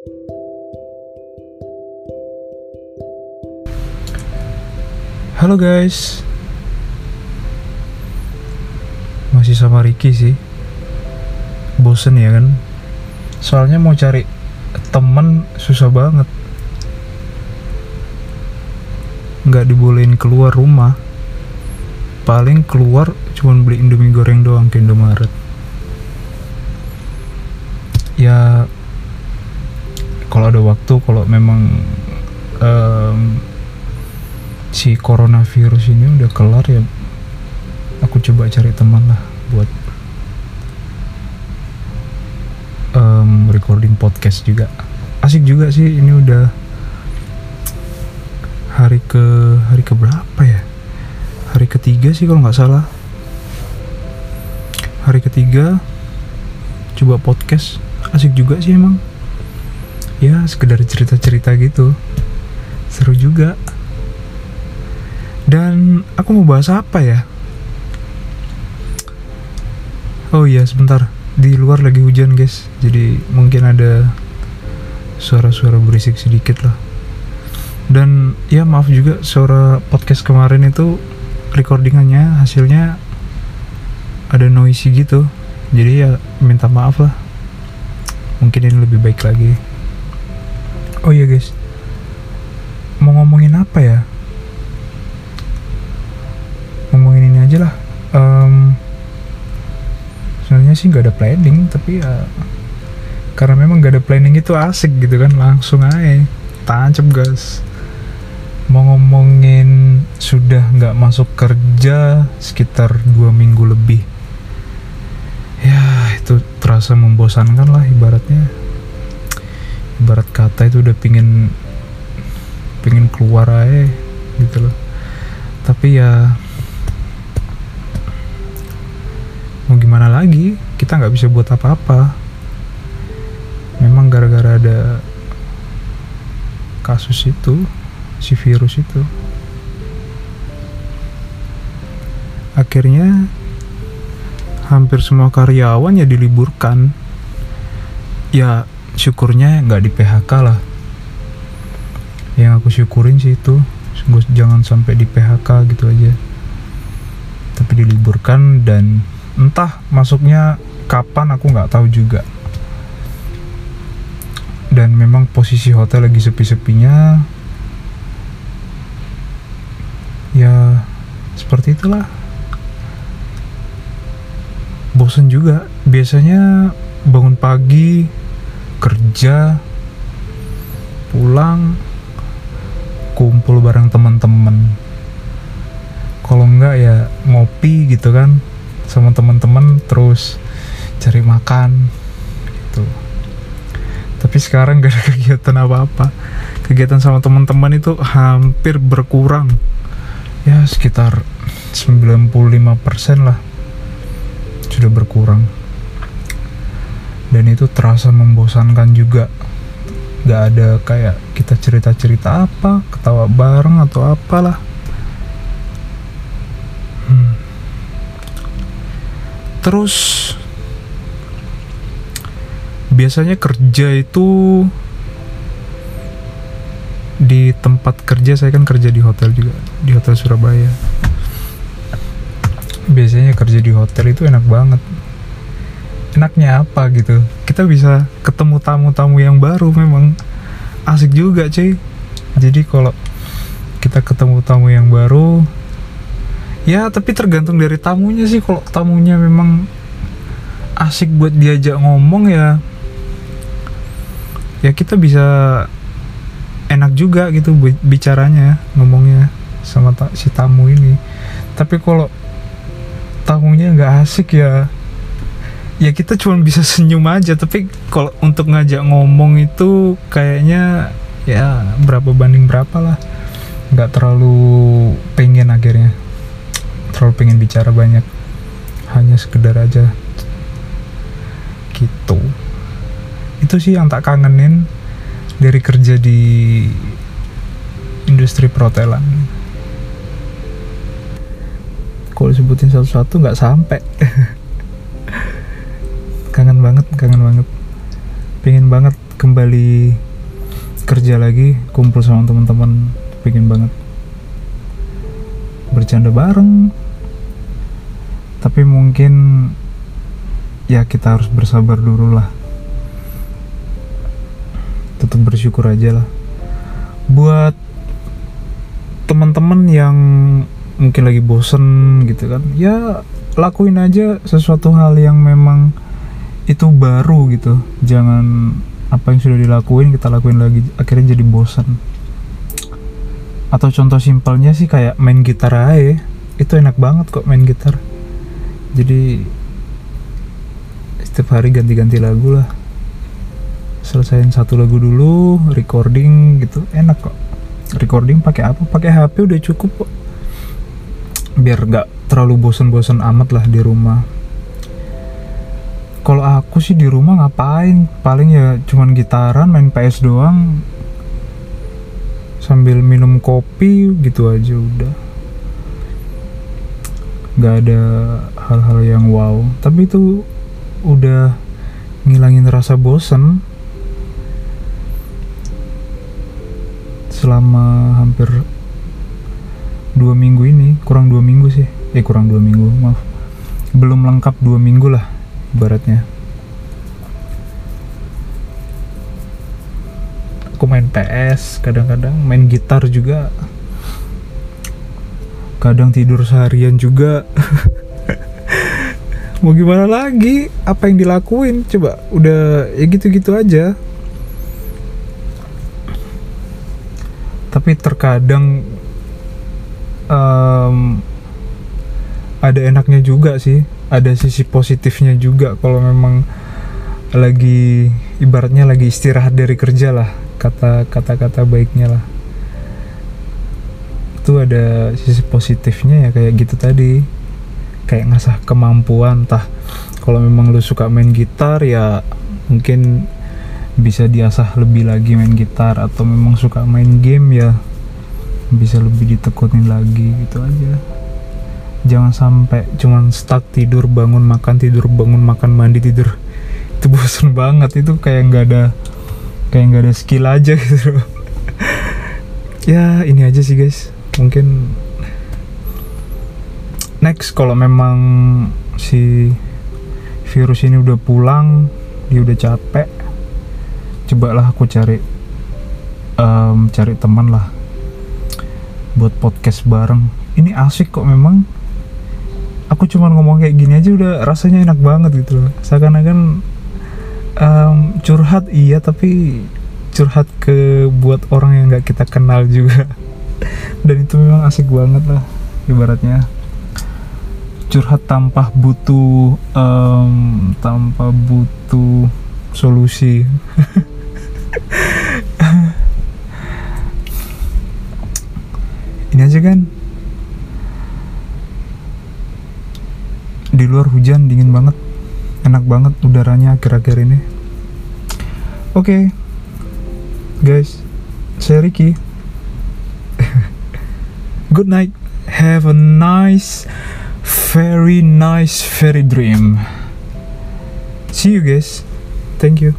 Halo 0.00 0.16
guys. 5.60 6.24
Masih 9.36 9.52
sama 9.52 9.84
Ricky 9.84 10.16
sih. 10.16 10.32
Bosen 11.76 12.16
ya 12.16 12.32
kan? 12.32 12.56
Soalnya 13.44 13.76
mau 13.76 13.92
cari 13.92 14.24
temen 14.88 15.44
susah 15.60 15.92
banget. 15.92 16.24
Nggak 19.44 19.68
dibolehin 19.68 20.16
keluar 20.16 20.56
rumah. 20.56 20.96
Paling 22.24 22.64
keluar 22.64 23.12
cuman 23.36 23.68
beli 23.68 23.84
indomie 23.84 24.16
goreng 24.16 24.40
doang 24.40 24.72
ke 24.72 24.80
Indomaret. 24.80 25.28
Ya 28.16 28.64
Kalau 30.30 30.46
ada 30.46 30.62
waktu 30.62 30.94
Kalau 31.02 31.26
memang 31.26 31.82
em, 32.62 33.18
si 34.70 34.94
coronavirus 34.94 35.90
ini 35.90 36.22
udah 36.22 36.30
kelar 36.30 36.62
ya 36.70 36.78
aku 38.00 38.22
coba 38.22 38.46
cari 38.46 38.70
teman 38.70 39.02
lah 39.10 39.18
buat 39.50 39.66
em, 42.94 43.50
recording 43.50 43.98
podcast 43.98 44.46
juga. 44.46 44.70
Asik 45.20 45.42
juga 45.42 45.68
sih 45.74 45.98
ini 45.98 46.14
udah 46.14 46.48
hari 48.78 49.02
ke 49.02 49.24
hari 49.68 49.82
ke 49.82 49.98
berapa 49.98 50.42
ya? 50.46 50.62
Hari 51.52 51.66
ketiga 51.66 52.14
sih 52.14 52.30
kalau 52.30 52.40
nggak 52.46 52.56
salah. 52.56 52.86
Hari 55.10 55.20
ketiga 55.20 55.82
coba 56.94 57.18
podcast. 57.18 57.82
Asik 58.14 58.32
juga 58.38 58.62
sih 58.62 58.78
emang 58.78 59.09
ya 60.20 60.44
sekedar 60.44 60.78
cerita-cerita 60.84 61.56
gitu. 61.56 61.96
Seru 62.92 63.16
juga. 63.16 63.56
Dan 65.48 66.04
aku 66.14 66.36
mau 66.36 66.46
bahas 66.46 66.70
apa 66.70 67.00
ya? 67.02 67.18
Oh 70.30 70.46
iya 70.46 70.62
sebentar. 70.62 71.10
Di 71.34 71.56
luar 71.56 71.80
lagi 71.82 72.04
hujan 72.04 72.36
guys. 72.36 72.68
Jadi 72.84 73.18
mungkin 73.32 73.66
ada 73.66 74.06
Suara-suara 75.20 75.76
berisik 75.76 76.16
sedikit 76.16 76.64
lah. 76.64 76.72
Dan 77.92 78.32
ya 78.48 78.64
maaf 78.64 78.88
juga 78.88 79.20
Suara 79.20 79.84
podcast 79.92 80.24
kemarin 80.24 80.64
itu 80.64 80.96
Recordingannya 81.52 82.40
hasilnya 82.40 82.96
Ada 84.32 84.48
noisy 84.48 84.92
gitu. 84.96 85.26
Jadi 85.76 85.92
ya 86.04 86.16
minta 86.40 86.70
maaf 86.72 87.02
lah. 87.02 87.12
Mungkin 88.40 88.64
ini 88.64 88.76
lebih 88.80 89.02
baik 89.02 89.26
lagi 89.26 89.69
Oh 91.00 91.12
iya 91.16 91.24
guys. 91.24 91.56
Mau 93.00 93.16
ngomongin 93.16 93.56
apa 93.56 93.80
ya? 93.80 93.98
ngomongin 96.90 97.30
ini 97.30 97.38
aja 97.40 97.56
lah. 97.64 97.72
Em, 98.10 98.74
sebenarnya 100.44 100.74
sih 100.74 100.90
nggak 100.90 101.04
ada 101.06 101.14
planning 101.14 101.70
tapi 101.70 102.02
ya 102.02 102.26
karena 103.38 103.54
memang 103.62 103.80
nggak 103.80 103.96
ada 103.96 104.02
planning 104.02 104.34
itu 104.36 104.52
asik 104.52 104.90
gitu 105.00 105.16
kan 105.16 105.32
langsung 105.38 105.86
aja. 105.86 106.26
Tancap 106.66 107.06
gas 107.14 107.64
mau 108.70 108.86
ngomongin 108.86 109.98
sudah 110.22 110.70
nggak 110.70 110.94
masuk 110.94 111.26
kerja 111.34 112.28
sekitar 112.38 113.02
dua 113.16 113.34
minggu 113.34 113.66
lebih. 113.66 114.02
Ya 115.64 116.14
itu 116.18 116.38
terasa 116.62 116.94
membosankan 116.94 117.66
lah 117.70 117.86
ibaratnya 117.88 118.59
ibarat 120.00 120.28
kata 120.32 120.72
itu 120.72 120.80
udah 120.80 120.96
pingin 120.96 121.52
pingin 122.80 123.12
keluar 123.12 123.44
aja 123.46 123.84
gitu 124.40 124.56
loh. 124.64 124.74
Tapi 125.68 126.00
ya 126.00 126.32
mau 129.68 129.76
gimana 129.76 130.08
lagi? 130.08 130.56
Kita 130.80 130.96
nggak 130.96 131.12
bisa 131.12 131.28
buat 131.28 131.46
apa-apa. 131.52 132.16
Memang 133.84 134.08
gara-gara 134.08 134.56
ada 134.56 135.04
kasus 136.80 137.28
itu 137.28 137.64
si 138.18 138.32
virus 138.34 138.80
itu. 138.80 139.04
Akhirnya 142.56 143.28
hampir 144.72 145.04
semua 145.04 145.28
karyawan 145.28 146.00
ya 146.00 146.08
diliburkan. 146.08 146.92
Ya 148.30 148.64
syukurnya 148.98 149.62
nggak 149.66 149.82
di 149.84 149.90
PHK 149.92 150.30
lah. 150.40 150.58
Yang 152.40 152.52
aku 152.62 152.68
syukurin 152.72 153.20
sih 153.20 153.36
itu 153.36 153.60
Sungguh 154.00 154.24
jangan 154.32 154.64
sampai 154.64 154.96
di 154.96 155.04
PHK 155.04 155.68
gitu 155.76 155.92
aja. 155.92 156.12
Tapi 157.60 157.72
diliburkan 157.84 158.64
dan 158.64 159.04
entah 159.36 159.84
masuknya 159.92 160.56
kapan 160.88 161.36
aku 161.36 161.52
nggak 161.52 161.68
tahu 161.68 161.84
juga. 161.92 162.24
Dan 164.72 164.96
memang 164.96 165.28
posisi 165.28 165.74
hotel 165.74 166.08
lagi 166.08 166.16
sepi-sepinya. 166.22 167.20
Ya 170.32 170.80
seperti 171.36 171.76
itulah. 171.76 172.08
Bosen 174.96 175.28
juga. 175.28 175.68
Biasanya 175.84 176.72
bangun 177.04 177.36
pagi 177.36 178.08
kerja 179.10 179.58
pulang 181.10 181.74
kumpul 183.18 183.58
bareng 183.58 183.90
teman-teman. 183.90 184.70
Kalau 186.22 186.46
enggak 186.46 186.78
ya 186.78 187.10
ngopi 187.26 187.90
gitu 187.90 188.14
kan 188.14 188.38
sama 188.86 189.10
teman-teman 189.10 189.82
terus 189.90 190.38
cari 191.02 191.26
makan 191.26 191.90
gitu. 192.54 192.86
Tapi 194.22 194.38
sekarang 194.38 194.78
gak 194.78 194.94
ada 194.94 195.02
kegiatan 195.18 195.58
apa-apa. 195.58 196.14
Kegiatan 196.70 197.02
sama 197.02 197.18
teman-teman 197.18 197.74
itu 197.74 197.98
hampir 197.98 198.78
berkurang. 198.78 199.50
Ya 200.46 200.62
sekitar 200.70 201.26
95% 201.74 202.30
lah. 203.26 203.42
Sudah 204.70 204.86
berkurang 204.86 205.59
dan 207.30 207.44
itu 207.46 207.66
terasa 207.70 208.10
membosankan 208.10 208.94
juga. 208.94 209.30
Gak 210.26 210.42
ada 210.52 210.76
kayak 210.84 211.16
kita 211.32 211.56
cerita-cerita 211.56 212.44
apa 212.44 212.84
ketawa 212.92 213.24
bareng 213.30 213.80
atau 213.82 214.04
apalah. 214.04 214.58
Hmm. 217.10 217.34
terus 219.66 220.30
biasanya 222.94 223.34
kerja 223.34 223.98
itu 223.98 224.62
di 227.20 227.52
tempat 227.52 228.00
kerja 228.00 228.32
saya 228.38 228.54
kan 228.54 228.64
kerja 228.64 228.88
di 228.88 229.04
hotel 229.04 229.36
juga 229.36 229.52
di 229.84 229.92
hotel 229.92 230.14
Surabaya. 230.16 230.70
Biasanya 232.90 233.36
kerja 233.36 233.60
di 233.60 233.70
hotel 233.70 234.16
itu 234.16 234.24
enak 234.24 234.42
banget 234.48 234.80
enaknya 236.16 236.64
apa 236.66 236.90
gitu. 236.90 237.22
Kita 237.46 237.66
bisa 237.66 238.06
ketemu 238.26 238.58
tamu-tamu 238.58 239.18
yang 239.22 239.38
baru 239.38 239.70
memang. 239.70 240.14
Asik 240.88 241.12
juga 241.14 241.46
cuy. 241.46 241.76
Jadi 242.40 242.60
kalau 242.64 242.94
kita 243.80 244.04
ketemu 244.04 244.44
tamu 244.44 244.68
yang 244.68 244.92
baru 244.92 245.40
ya 246.68 246.92
tapi 246.92 247.16
tergantung 247.16 247.56
dari 247.56 247.76
tamunya 247.80 248.24
sih. 248.28 248.40
Kalau 248.44 248.62
tamunya 248.68 249.16
memang 249.16 249.64
asik 250.76 251.12
buat 251.12 251.32
diajak 251.36 251.76
ngomong 251.76 252.32
ya 252.32 252.56
ya 254.64 254.72
kita 254.72 254.96
bisa 254.96 255.24
enak 256.68 256.92
juga 256.96 257.28
gitu 257.32 257.52
bi- 257.52 257.80
bicaranya 257.84 258.60
ngomongnya 258.76 259.28
sama 259.60 259.92
si 260.16 260.32
tamu 260.32 260.68
ini. 260.72 260.96
Tapi 261.56 261.76
kalau 261.80 262.08
tamunya 263.28 263.72
nggak 263.76 263.92
asik 264.04 264.36
ya 264.36 264.68
ya 265.80 265.96
kita 265.96 266.20
cuma 266.20 266.36
bisa 266.44 266.60
senyum 266.60 267.00
aja 267.08 267.32
tapi 267.34 267.64
kalau 267.88 268.12
untuk 268.20 268.52
ngajak 268.52 268.84
ngomong 268.84 269.40
itu 269.40 269.96
kayaknya 270.12 270.92
ya 271.24 271.64
berapa 271.80 272.12
banding 272.12 272.44
berapa 272.44 272.76
lah. 272.78 272.96
Nggak 273.72 273.96
terlalu 273.96 274.36
pengen 275.16 275.48
akhirnya. 275.48 275.90
Terlalu 276.92 277.12
pengen 277.16 277.40
bicara 277.40 277.72
banyak. 277.72 278.04
Hanya 278.92 279.16
sekedar 279.16 279.56
aja. 279.56 279.88
Gitu. 281.72 282.18
Itu 283.40 283.56
sih 283.56 283.72
yang 283.72 283.88
tak 283.88 284.04
kangenin 284.04 284.68
dari 285.40 285.64
kerja 285.64 285.96
di 285.96 286.20
industri 288.04 288.52
perhotelan. 288.52 289.00
Kalau 292.12 292.28
disebutin 292.28 292.68
satu-satu 292.68 293.16
nggak 293.16 293.38
sampai 293.38 293.80
banget 296.62 296.86
kangen 296.94 297.20
banget. 297.24 297.46
Pengen 298.40 298.72
banget 298.72 298.96
kembali 299.20 299.96
kerja 300.88 301.20
lagi 301.20 301.60
kumpul 301.76 302.00
sama 302.00 302.24
teman-teman 302.24 302.92
pengen 303.24 303.48
banget. 303.48 303.72
Bercanda 305.74 306.08
bareng. 306.08 306.72
Tapi 308.40 308.64
mungkin 308.64 309.12
ya 310.70 310.88
kita 310.88 311.20
harus 311.20 311.28
bersabar 311.28 311.76
dulu 311.76 312.16
lah. 312.16 312.28
Tetap 315.02 315.20
bersyukur 315.20 315.68
aja 315.68 316.00
lah. 316.00 316.06
Buat 317.10 317.58
teman-teman 319.10 319.66
yang 319.66 319.96
mungkin 320.80 321.02
lagi 321.04 321.20
bosen 321.20 321.66
gitu 322.08 322.30
kan 322.30 322.40
ya 322.56 323.04
lakuin 323.36 323.76
aja 323.76 324.16
sesuatu 324.24 324.72
hal 324.72 324.96
yang 324.96 325.18
memang 325.18 325.76
itu 326.46 326.64
baru 326.72 327.28
gitu. 327.32 327.60
Jangan 327.84 328.54
apa 328.90 329.14
yang 329.14 329.20
sudah 329.22 329.38
dilakuin 329.38 329.94
kita 329.94 330.10
lakuin 330.10 330.42
lagi 330.42 330.66
akhirnya 330.74 331.14
jadi 331.14 331.22
bosan 331.22 331.78
atau 333.50 333.66
contoh 333.70 333.98
simpelnya 333.98 334.54
sih 334.54 334.70
kayak 334.70 334.96
main 334.96 335.26
gitar 335.26 335.50
aja. 335.50 335.98
Itu 336.38 336.56
enak 336.56 336.78
banget 336.78 337.10
kok 337.10 337.26
main 337.26 337.42
gitar. 337.42 337.76
Jadi 338.72 339.26
setiap 341.02 341.34
hari 341.34 341.50
ganti-ganti 341.50 341.98
lagu 341.98 342.38
lah. 342.38 342.46
Selesaiin 343.82 344.30
satu 344.30 344.54
lagu 344.54 344.78
dulu 344.78 345.50
recording 345.50 346.38
gitu 346.38 346.62
enak 346.70 347.10
kok. 347.10 347.16
Recording 347.74 348.22
pakai 348.22 348.54
apa? 348.54 348.62
Pakai 348.62 348.94
HP 348.94 349.26
udah 349.26 349.38
cukup 349.42 349.70
kok. 349.84 349.90
Biar 351.34 351.58
gak 351.66 351.86
terlalu 352.06 352.38
bosen-bosen 352.38 353.02
amat 353.02 353.34
lah 353.34 353.44
di 353.50 353.58
rumah 353.58 354.19
kalau 356.00 356.24
aku 356.24 356.64
sih 356.64 356.72
di 356.72 356.88
rumah 356.88 357.20
ngapain? 357.20 357.84
Paling 358.00 358.28
ya 358.32 358.56
cuman 358.64 358.96
gitaran 358.96 359.52
main 359.52 359.68
PS 359.68 360.00
doang. 360.00 360.64
Sambil 362.40 362.80
minum 362.80 363.20
kopi 363.20 363.92
gitu 364.00 364.32
aja 364.32 364.56
udah. 364.56 364.92
Nggak 367.36 367.54
ada 367.64 367.82
hal-hal 368.48 368.78
yang 368.80 369.04
wow. 369.12 369.44
Tapi 369.60 369.84
itu 369.84 370.24
udah 370.88 371.36
ngilangin 372.08 372.48
rasa 372.48 372.80
bosen. 372.80 373.44
Selama 377.12 378.00
hampir 378.00 378.40
dua 379.92 380.16
minggu 380.16 380.48
ini 380.48 380.80
kurang 380.88 381.12
dua 381.12 381.20
minggu 381.20 381.52
sih. 381.52 381.68
Eh 381.92 382.00
kurang 382.00 382.32
dua 382.32 382.40
minggu 382.40 382.72
maaf. 382.80 382.96
Belum 383.76 384.00
lengkap 384.00 384.40
dua 384.40 384.56
minggu 384.56 384.88
lah 384.88 385.19
baratnya 385.54 386.06
aku 390.60 390.68
main 390.68 390.92
PS 390.92 391.64
kadang-kadang 391.64 392.12
main 392.20 392.44
gitar 392.44 392.84
juga. 392.84 393.32
Kadang 395.56 395.88
tidur 395.88 396.20
seharian 396.20 396.76
juga. 396.76 397.24
Mau 399.40 399.56
gimana 399.56 399.88
lagi? 399.88 400.52
Apa 400.68 400.92
yang 400.92 401.00
dilakuin? 401.00 401.64
Coba 401.64 401.96
udah 402.12 402.68
ya 402.76 402.84
gitu-gitu 402.84 403.32
aja. 403.32 403.72
Tapi 407.48 407.72
terkadang 407.80 408.60
um, 410.12 411.00
ada 412.40 412.60
enaknya 412.64 413.04
juga 413.04 413.36
sih. 413.36 413.62
Ada 413.92 414.16
sisi 414.16 414.42
positifnya 414.48 415.14
juga 415.16 415.54
kalau 415.60 415.78
memang 415.80 416.24
lagi 417.12 417.90
ibaratnya 418.22 418.64
lagi 418.64 418.86
istirahat 418.88 419.34
dari 419.34 419.58
kerja 419.58 419.90
lah 419.90 420.08
kata 420.40 420.88
kata 420.88 421.12
kata 421.20 421.40
baiknya 421.44 421.96
lah. 421.98 422.02
Itu 424.20 424.40
ada 424.40 424.96
sisi 424.96 425.20
positifnya 425.20 426.08
ya 426.08 426.10
kayak 426.16 426.32
gitu 426.40 426.54
tadi. 426.56 426.92
Kayak 427.84 428.14
ngasah 428.14 428.36
kemampuan 428.46 429.26
tah 429.26 429.44
kalau 430.00 430.22
memang 430.22 430.54
lu 430.54 430.62
suka 430.62 430.86
main 430.86 431.10
gitar 431.12 431.60
ya 431.66 432.00
mungkin 432.46 433.04
bisa 433.74 434.06
diasah 434.06 434.54
lebih 434.54 434.86
lagi 434.86 435.18
main 435.18 435.34
gitar 435.34 435.74
atau 435.80 436.06
memang 436.06 436.38
suka 436.38 436.62
main 436.62 437.02
game 437.02 437.42
ya 437.42 437.50
bisa 438.50 438.78
lebih 438.78 439.18
ditekunin 439.18 439.66
lagi 439.66 440.14
gitu 440.26 440.42
aja 440.42 440.99
jangan 441.88 442.12
sampai 442.12 442.68
cuman 442.76 443.08
stuck 443.08 443.44
tidur 443.52 443.88
bangun 443.88 444.20
makan 444.20 444.60
tidur 444.60 444.84
bangun 444.88 445.22
makan 445.22 445.56
mandi 445.56 445.80
tidur. 445.80 446.16
Itu 446.80 446.92
bosan 446.92 447.32
banget 447.32 447.80
itu 447.80 447.96
kayak 447.96 448.22
nggak 448.28 448.44
ada 448.50 448.62
kayak 449.50 449.64
nggak 449.72 449.82
ada 449.88 449.92
skill 449.92 450.24
aja 450.30 450.54
gitu 450.60 451.02
ya 452.68 453.02
ini 453.02 453.24
aja 453.24 453.40
sih 453.40 453.56
guys. 453.56 453.90
Mungkin 454.20 454.70
next 457.00 457.32
kalau 457.32 457.56
memang 457.56 457.98
si 458.76 459.32
virus 460.30 460.62
ini 460.62 460.78
udah 460.78 461.00
pulang 461.00 461.66
dia 462.12 462.20
udah 462.22 462.36
capek 462.36 462.88
cobalah 464.10 464.50
aku 464.50 464.66
cari 464.66 464.98
um, 466.18 466.66
cari 466.70 466.94
teman 466.98 467.30
lah 467.30 467.46
buat 468.98 469.14
podcast 469.22 469.64
bareng. 469.64 470.10
Ini 470.34 470.54
asik 470.54 470.90
kok 470.90 471.06
memang 471.06 471.59
aku 472.70 472.86
cuma 472.86 473.10
ngomong 473.10 473.42
kayak 473.42 473.58
gini 473.58 473.82
aja 473.82 473.90
udah 473.90 474.12
rasanya 474.22 474.62
enak 474.70 474.78
banget 474.78 475.26
gitu 475.26 475.42
loh. 475.42 475.50
Seakan-akan 475.66 476.40
um, 477.36 477.76
curhat 478.06 478.46
iya 478.54 478.78
tapi 478.78 479.42
curhat 479.90 480.30
ke 480.38 480.86
buat 480.86 481.26
orang 481.34 481.52
yang 481.58 481.66
nggak 481.74 481.84
kita 481.90 482.06
kenal 482.06 482.46
juga. 482.46 482.86
Dan 483.86 484.06
itu 484.06 484.14
memang 484.14 484.46
asik 484.46 484.70
banget 484.70 485.02
lah 485.10 485.26
ibaratnya. 485.66 486.22
Curhat 487.70 488.06
tanpa 488.06 488.54
butuh 488.54 489.34
um, 489.54 490.54
tanpa 490.62 491.10
butuh 491.10 492.06
solusi 492.50 493.22
ini 499.14 499.22
aja 499.22 499.38
kan 499.38 499.66
di 503.50 503.66
luar 503.80 503.96
hujan 503.96 504.28
dingin 504.28 504.52
banget 504.52 504.76
enak 505.40 505.64
banget 505.64 505.96
udaranya 506.04 506.52
akhir-akhir 506.60 507.00
ini. 507.00 507.16
Oke 508.76 508.84
okay. 508.84 509.02
guys 510.44 510.84
saya 511.40 511.64
Ricky. 511.64 511.96
Good 514.54 514.68
night 514.68 514.92
have 515.32 515.64
a 515.64 515.72
nice 515.72 516.68
very 517.24 518.04
nice 518.04 518.60
fairy 518.60 519.00
dream. 519.00 519.64
See 521.08 521.32
you 521.32 521.40
guys 521.40 521.80
thank 522.36 522.60
you 522.60 522.76